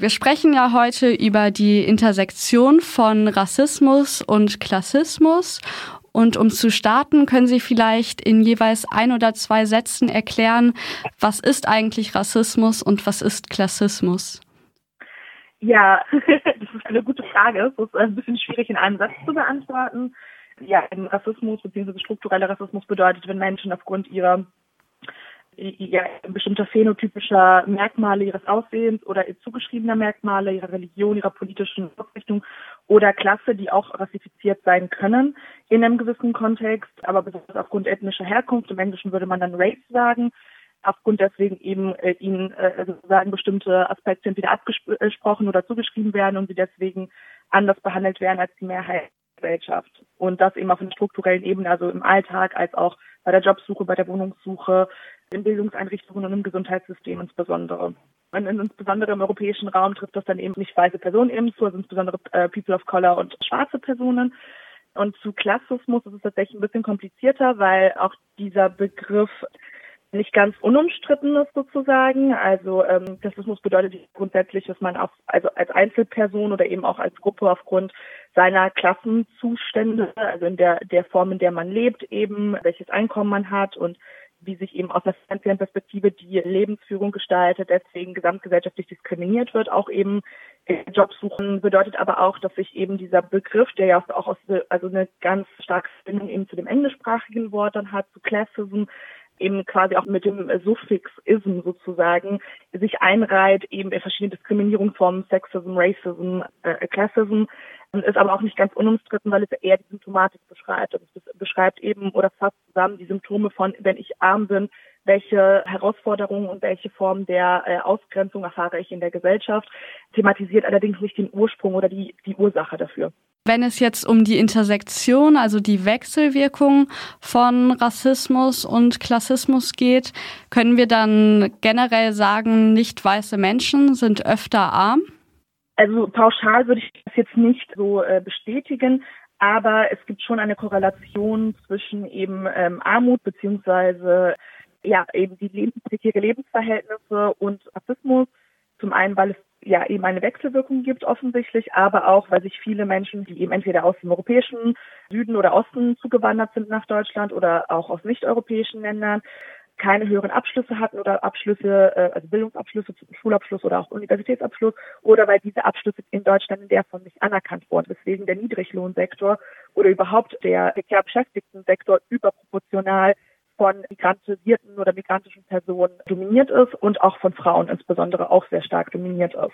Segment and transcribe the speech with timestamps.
[0.00, 5.60] Wir sprechen ja heute über die Intersektion von Rassismus und Klassismus.
[6.12, 10.74] Und um zu starten, können Sie vielleicht in jeweils ein oder zwei Sätzen erklären,
[11.18, 14.40] was ist eigentlich Rassismus und was ist Klassismus?
[15.58, 17.72] Ja, das ist eine gute Frage.
[17.76, 20.14] Das ist ein bisschen schwierig in einem Satz zu beantworten.
[20.60, 21.98] Ja, Rassismus bzw.
[21.98, 24.46] struktureller Rassismus bedeutet, wenn Menschen aufgrund ihrer
[25.58, 32.44] ja, bestimmter phänotypischer Merkmale ihres Aussehens oder zugeschriebener Merkmale, ihrer Religion, ihrer politischen Ausrichtung
[32.86, 35.36] oder Klasse, die auch rassifiziert sein können
[35.68, 39.76] in einem gewissen Kontext, aber besonders aufgrund ethnischer Herkunft, im Englischen würde man dann Race
[39.88, 40.30] sagen,
[40.82, 46.46] aufgrund deswegen eben äh, ihnen äh, sozusagen bestimmte Aspekte entweder abgesprochen oder zugeschrieben werden und
[46.46, 47.10] sie deswegen
[47.50, 49.90] anders behandelt werden als die Mehrheit Gesellschaft.
[50.16, 53.84] Und das eben auf einer strukturellen Ebene, also im Alltag als auch bei der Jobsuche,
[53.84, 54.88] bei der Wohnungssuche,
[55.32, 57.94] in Bildungseinrichtungen und im Gesundheitssystem insbesondere.
[58.30, 61.78] Und insbesondere im europäischen Raum trifft das dann eben nicht weiße Personen eben zu, also
[61.78, 64.34] insbesondere äh, People of Color und schwarze Personen.
[64.94, 69.30] Und zu Klassismus ist es tatsächlich ein bisschen komplizierter, weil auch dieser Begriff
[70.12, 72.32] nicht ganz unumstritten ist sozusagen.
[72.32, 77.14] Also ähm, Klassismus bedeutet grundsätzlich, dass man auch also als Einzelperson oder eben auch als
[77.16, 77.92] Gruppe aufgrund
[78.34, 83.50] seiner Klassenzustände, also in der der Form, in der man lebt, eben welches Einkommen man
[83.50, 83.98] hat und
[84.40, 89.88] wie sich eben aus einer finanziellen Perspektive die Lebensführung gestaltet, deswegen gesamtgesellschaftlich diskriminiert wird, auch
[89.88, 90.22] eben
[90.92, 94.36] Jobsuchen bedeutet aber auch, dass sich eben dieser Begriff, der ja auch aus,
[94.68, 98.84] also eine ganz starke Verbindung eben zu dem englischsprachigen Wort dann hat, zu Classism,
[99.40, 102.40] eben quasi auch mit dem Suffix ism sozusagen
[102.72, 107.44] sich einreiht, eben in verschiedene Diskriminierungsformen, Sexism, Racism, äh, Classism,
[107.92, 110.94] ist aber auch nicht ganz unumstritten, weil es eher die Symptomatik beschreibt.
[110.94, 114.68] Also es beschreibt eben oder fasst zusammen die Symptome von, wenn ich arm bin,
[115.08, 119.68] welche Herausforderungen und welche Formen der äh, Ausgrenzung erfahre ich in der Gesellschaft,
[120.14, 123.12] thematisiert allerdings nicht den Ursprung oder die, die Ursache dafür.
[123.44, 126.88] Wenn es jetzt um die Intersektion, also die Wechselwirkung
[127.20, 130.12] von Rassismus und Klassismus geht,
[130.50, 135.00] können wir dann generell sagen, nicht weiße Menschen sind öfter arm?
[135.76, 139.02] Also pauschal würde ich das jetzt nicht so äh, bestätigen,
[139.38, 144.34] aber es gibt schon eine Korrelation zwischen eben ähm, Armut beziehungsweise
[144.82, 148.28] ja eben die lebensprekäre Lebensverhältnisse und Rassismus.
[148.80, 152.86] Zum einen, weil es ja eben eine Wechselwirkung gibt offensichtlich, aber auch, weil sich viele
[152.86, 154.74] Menschen, die eben entweder aus dem europäischen
[155.10, 159.22] Süden oder Osten zugewandert sind nach Deutschland oder auch aus nicht-europäischen Ländern,
[159.78, 165.38] keine höheren Abschlüsse hatten oder Abschlüsse, äh, also Bildungsabschlüsse, Schulabschluss oder auch Universitätsabschluss oder weil
[165.40, 169.38] diese Abschlüsse in Deutschland in der Form nicht anerkannt wurden, weswegen der Niedriglohnsektor
[169.74, 173.14] oder überhaupt der prekär beschäftigten Sektor überproportional
[173.58, 178.92] von migrantisierten oder migrantischen Personen dominiert ist und auch von Frauen insbesondere auch sehr stark
[178.92, 179.52] dominiert ist.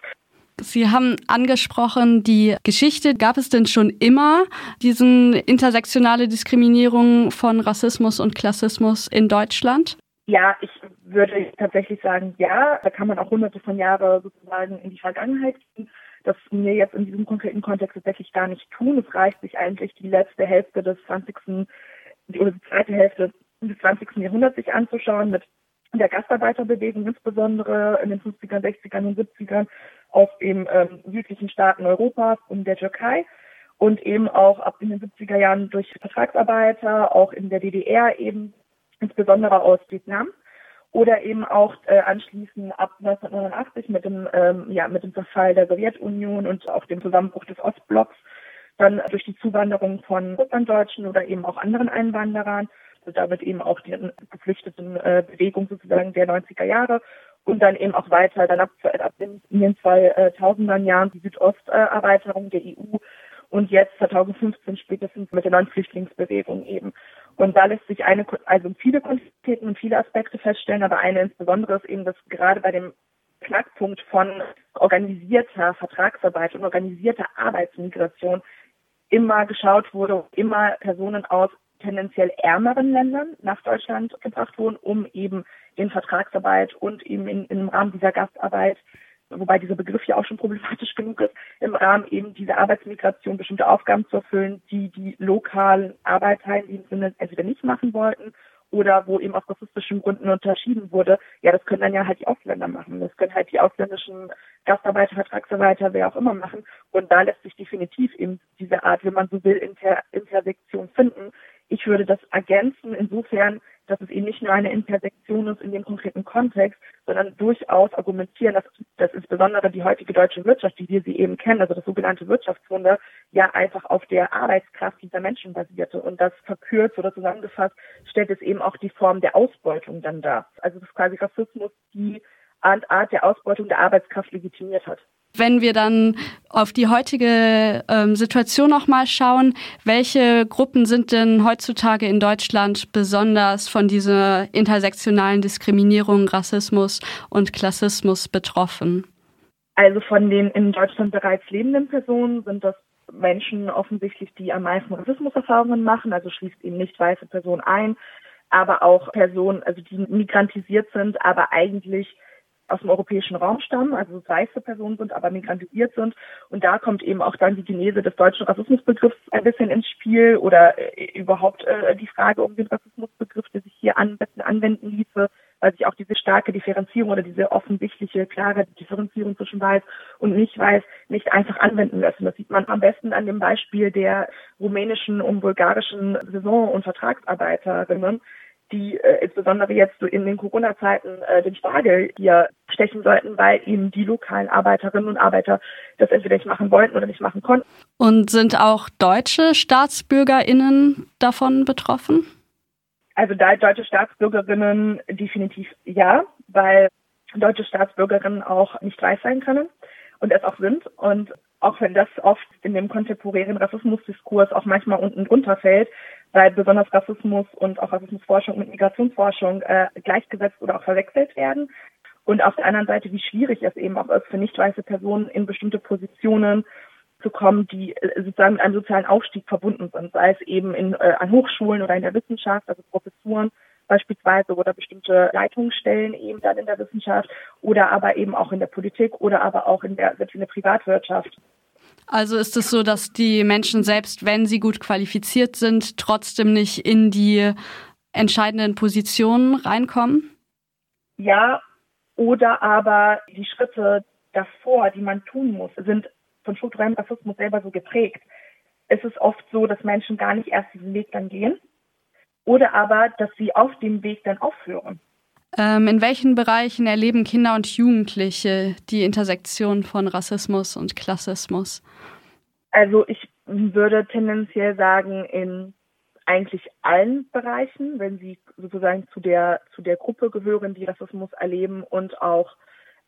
[0.60, 3.14] Sie haben angesprochen, die Geschichte.
[3.14, 4.44] Gab es denn schon immer
[4.82, 9.98] diesen intersektionale Diskriminierung von Rassismus und Klassismus in Deutschland?
[10.26, 10.70] Ja, ich
[11.02, 12.78] würde tatsächlich sagen, ja.
[12.82, 15.90] Da kann man auch hunderte von Jahren sozusagen in die Vergangenheit gehen.
[16.22, 19.04] Das wir jetzt in diesem konkreten Kontext tatsächlich gar nicht tun.
[19.06, 21.36] Es reicht sich eigentlich die letzte Hälfte des 20.
[22.38, 23.32] oder die zweite Hälfte
[23.68, 24.16] des 20.
[24.16, 25.42] Jahrhunderts sich anzuschauen mit
[25.92, 29.66] der Gastarbeiterbewegung, insbesondere in den 50er, 60er und 70ern
[30.10, 33.24] auf den ähm, südlichen Staaten Europas und der Türkei
[33.78, 38.54] und eben auch ab in den 70er Jahren durch Vertragsarbeiter, auch in der DDR eben
[39.00, 40.28] insbesondere aus Vietnam
[40.92, 45.66] oder eben auch äh, anschließend ab 1989 mit dem ähm, ja mit dem Verfall der
[45.66, 48.16] Sowjetunion und auch dem Zusammenbruch des Ostblocks
[48.78, 52.68] dann durch die Zuwanderung von Russlanddeutschen oder eben auch anderen Einwanderern
[53.12, 53.96] damit eben auch die
[54.30, 57.00] geflüchteten äh, Bewegung sozusagen der 90er Jahre
[57.44, 62.50] und dann eben auch weiter dann ab, ab in, in den 2000er Jahren die Südosterweiterung
[62.50, 62.96] der EU
[63.50, 66.92] und jetzt 2015 spätestens mit der neuen Flüchtlingsbewegung eben.
[67.36, 71.76] Und da lässt sich eine, also viele Quantitäten und viele Aspekte feststellen, aber eine insbesondere
[71.76, 72.92] ist eben, dass gerade bei dem
[73.40, 74.42] Knackpunkt von
[74.74, 78.42] organisierter Vertragsarbeit und organisierter Arbeitsmigration
[79.10, 81.50] immer geschaut wurde, immer Personen aus
[81.84, 85.44] tendenziell ärmeren Ländern nach Deutschland gebracht wurden, um eben
[85.76, 88.78] in Vertragsarbeit und eben in, im Rahmen dieser Gastarbeit
[89.30, 93.68] wobei dieser Begriff ja auch schon problematisch genug ist, im Rahmen eben dieser Arbeitsmigration bestimmte
[93.68, 98.32] Aufgaben zu erfüllen, die die lokalen Arbeiter in diesem Sinne entweder nicht machen wollten
[98.70, 102.26] oder wo eben aus rassistischen Gründen unterschieden wurde, ja, das können dann ja halt die
[102.26, 102.98] Ausländer machen.
[102.98, 104.32] Das können halt die ausländischen
[104.64, 106.64] Gastarbeiter, Vertragsarbeiter, wer auch immer machen.
[106.90, 111.30] Und da lässt sich definitiv eben diese Art, wenn man so will, Inter Intersektion finden,
[111.68, 115.84] Ich würde das ergänzen insofern, dass es eben nicht nur eine Intersektion ist in dem
[115.84, 118.64] konkreten Kontext, sondern durchaus argumentieren, dass,
[118.96, 122.98] dass insbesondere die heutige deutsche Wirtschaft, wie wir sie eben kennen, also das sogenannte Wirtschaftswunder,
[123.32, 126.00] ja einfach auf der Arbeitskraft dieser Menschen basierte.
[126.00, 127.74] Und das verkürzt oder zusammengefasst
[128.06, 130.50] stellt es eben auch die Form der Ausbeutung dann dar.
[130.62, 132.22] Also das quasi Rassismus die
[132.60, 135.00] Art der Ausbeutung der Arbeitskraft legitimiert hat.
[135.36, 136.16] Wenn wir dann
[136.48, 139.54] auf die heutige ähm, Situation nochmal schauen,
[139.84, 147.00] welche Gruppen sind denn heutzutage in Deutschland besonders von dieser intersektionalen Diskriminierung, Rassismus
[147.30, 149.06] und Klassismus betroffen?
[149.74, 152.76] Also von den in Deutschland bereits lebenden Personen sind das
[153.12, 157.96] Menschen offensichtlich, die am meisten Rassismuserfahrungen machen, also schließt eben nicht weiße Personen ein,
[158.50, 162.06] aber auch Personen, also die migrantisiert sind, aber eigentlich
[162.68, 166.14] aus dem europäischen Raum stammen, also weiße Personen sind, aber migrantisiert sind.
[166.48, 170.36] Und da kommt eben auch dann die Genese des deutschen Rassismusbegriffs ein bisschen ins Spiel
[170.36, 175.28] oder äh, überhaupt äh, die Frage um den Rassismusbegriff, der sich hier am anwenden ließe,
[175.60, 179.82] weil sich auch diese starke Differenzierung oder diese offensichtliche, klare Differenzierung zwischen weiß
[180.18, 182.24] und nicht weiß nicht einfach anwenden lassen.
[182.24, 184.28] Das sieht man am besten an dem Beispiel der
[184.60, 188.20] rumänischen und bulgarischen Saison- und Vertragsarbeiterinnen,
[188.74, 193.60] die äh, insbesondere jetzt so in den Corona-Zeiten äh, den Spargel hier stechen sollten, weil
[193.66, 195.60] eben die lokalen Arbeiterinnen und Arbeiter
[195.98, 197.66] das entweder nicht machen wollten oder nicht machen konnten.
[197.98, 202.26] Und sind auch deutsche StaatsbürgerInnen davon betroffen?
[203.14, 206.88] Also da deutsche Staatsbürgerinnen definitiv ja, weil
[207.36, 209.68] deutsche Staatsbürgerinnen auch nicht weiß sein können
[210.18, 210.84] und es auch sind.
[210.96, 215.88] Und auch wenn das oft in dem kontemporären Rassismusdiskurs auch manchmal unten drunter fällt,
[216.34, 221.70] weil besonders Rassismus und auch Rassismusforschung mit Migrationsforschung äh, gleichgesetzt oder auch verwechselt werden.
[222.24, 225.28] Und auf der anderen Seite, wie schwierig es eben auch ist für nicht weiße Personen
[225.28, 226.64] in bestimmte Positionen
[227.22, 230.94] zu kommen, die äh, sozusagen mit einem sozialen Aufstieg verbunden sind, sei es eben in,
[230.94, 233.52] äh, an Hochschulen oder in der Wissenschaft, also Professuren
[233.86, 237.28] beispielsweise oder bestimmte Leitungsstellen eben dann in der Wissenschaft
[237.60, 240.48] oder aber eben auch in der Politik oder aber auch in der, selbst in der
[240.48, 241.38] Privatwirtschaft.
[242.06, 246.78] Also ist es so, dass die Menschen selbst, wenn sie gut qualifiziert sind, trotzdem nicht
[246.86, 247.52] in die
[248.12, 250.36] entscheidenden Positionen reinkommen?
[251.16, 251.62] Ja,
[252.16, 256.08] oder aber die Schritte davor, die man tun muss, sind
[256.44, 258.22] von strukturellem Rassismus selber so geprägt.
[258.88, 261.58] Es ist oft so, dass Menschen gar nicht erst diesen Weg dann gehen
[262.44, 265.00] oder aber, dass sie auf dem Weg dann aufhören.
[265.56, 271.82] Ähm, in welchen Bereichen erleben Kinder und Jugendliche die Intersektion von Rassismus und Klassismus?
[272.72, 275.74] Also ich würde tendenziell sagen, in
[276.26, 281.84] eigentlich allen Bereichen, wenn sie sozusagen zu der zu der Gruppe gehören, die Rassismus erleben
[281.84, 282.56] und auch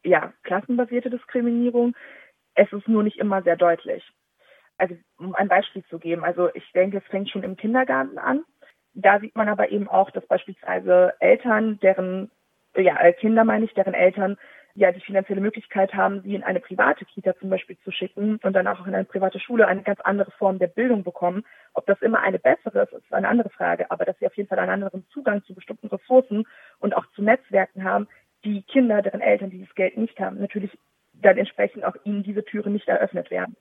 [0.05, 1.97] ja klassenbasierte Diskriminierung.
[2.55, 4.05] Es ist nur nicht immer sehr deutlich.
[4.79, 8.45] Also um ein Beispiel zu geben, also ich denke, es fängt schon im Kindergarten an.
[8.93, 12.31] Da sieht man aber eben auch, dass beispielsweise Eltern, deren
[12.81, 14.37] ja, äh, Kinder meine ich, deren Eltern
[14.75, 18.53] ja die finanzielle Möglichkeit haben, sie in eine private Kita zum Beispiel zu schicken und
[18.53, 21.45] danach auch in eine private Schule eine ganz andere Form der Bildung bekommen.
[21.73, 24.49] Ob das immer eine bessere ist, ist eine andere Frage, aber dass sie auf jeden
[24.49, 26.47] Fall einen anderen Zugang zu bestimmten Ressourcen
[26.79, 28.07] und auch zu Netzwerken haben,
[28.45, 30.79] die Kinder, deren Eltern dieses Geld nicht haben, natürlich
[31.15, 33.57] dann entsprechend auch ihnen diese Türen nicht eröffnet werden.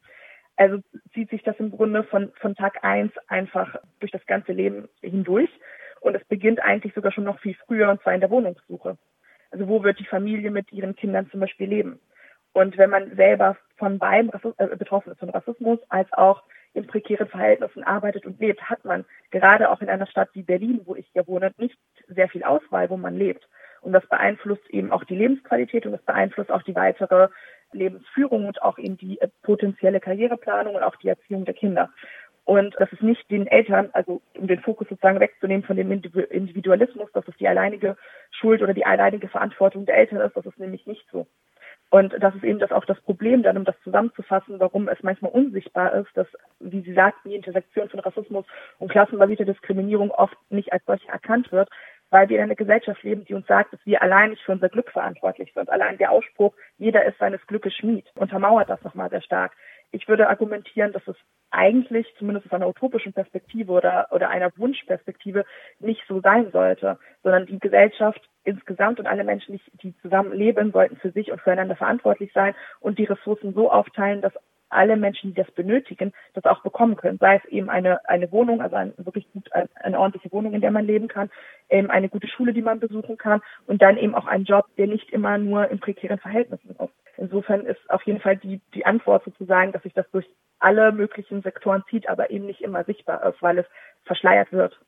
[0.57, 0.79] Also
[1.13, 5.49] zieht sich das im Grunde von, von Tag eins einfach durch das ganze Leben hindurch.
[6.05, 8.95] Und es beginnt eigentlich sogar schon noch viel früher, und zwar in der Wohnungssuche.
[9.49, 11.99] Also wo wird die Familie mit ihren Kindern zum Beispiel leben?
[12.53, 16.43] Und wenn man selber von beiden äh, betroffen ist, von Rassismus als auch
[16.75, 20.81] in prekären Verhältnissen arbeitet und lebt, hat man gerade auch in einer Stadt wie Berlin,
[20.85, 23.49] wo ich ja wohne, nicht sehr viel Auswahl, wo man lebt.
[23.81, 27.29] Und das beeinflusst eben auch die Lebensqualität und das beeinflusst auch die weitere
[27.71, 31.89] Lebensführung und auch eben die äh, potenzielle Karriereplanung und auch die Erziehung der Kinder.
[32.45, 37.11] Und das ist nicht den Eltern, also um den Fokus sozusagen wegzunehmen von dem Individualismus,
[37.11, 37.97] dass es die alleinige
[38.31, 41.25] Schuld oder die alleinige Verantwortung der Eltern ist, das ist nämlich nicht so.
[41.89, 45.31] Und das ist eben das auch das Problem, dann um das zusammenzufassen, warum es manchmal
[45.31, 46.27] unsichtbar ist, dass,
[46.59, 48.45] wie Sie sagten, die Intersektion von Rassismus
[48.79, 51.69] und klassenbasierter Diskriminierung oft nicht als solche erkannt wird,
[52.09, 54.69] weil wir in einer Gesellschaft leben, die uns sagt, dass wir allein nicht für unser
[54.69, 55.69] Glück verantwortlich sind.
[55.69, 59.53] Allein der Ausspruch, jeder ist seines Glückes Schmied, untermauert das nochmal sehr stark.
[59.95, 61.15] Ich würde argumentieren, dass es
[61.51, 65.45] eigentlich, zumindest aus einer utopischen Perspektive oder, oder einer Wunschperspektive,
[65.79, 70.97] nicht so sein sollte, sondern die Gesellschaft insgesamt und alle Menschen, die zusammen leben, sollten
[70.97, 74.33] für sich und füreinander verantwortlich sein und die Ressourcen so aufteilen, dass
[74.69, 77.17] alle Menschen, die das benötigen, das auch bekommen können.
[77.17, 80.61] Sei es eben eine, eine Wohnung, also ein, wirklich gut, eine, eine ordentliche Wohnung, in
[80.61, 81.29] der man leben kann,
[81.69, 84.87] eben eine gute Schule, die man besuchen kann und dann eben auch einen Job, der
[84.87, 86.93] nicht immer nur in prekären Verhältnissen ist.
[87.17, 90.27] Insofern ist auf jeden Fall die, die Antwort sozusagen, dass sich das durch
[90.59, 93.65] alle möglichen Sektoren zieht, aber eben nicht immer sichtbar ist, weil es
[94.03, 94.77] verschleiert wird.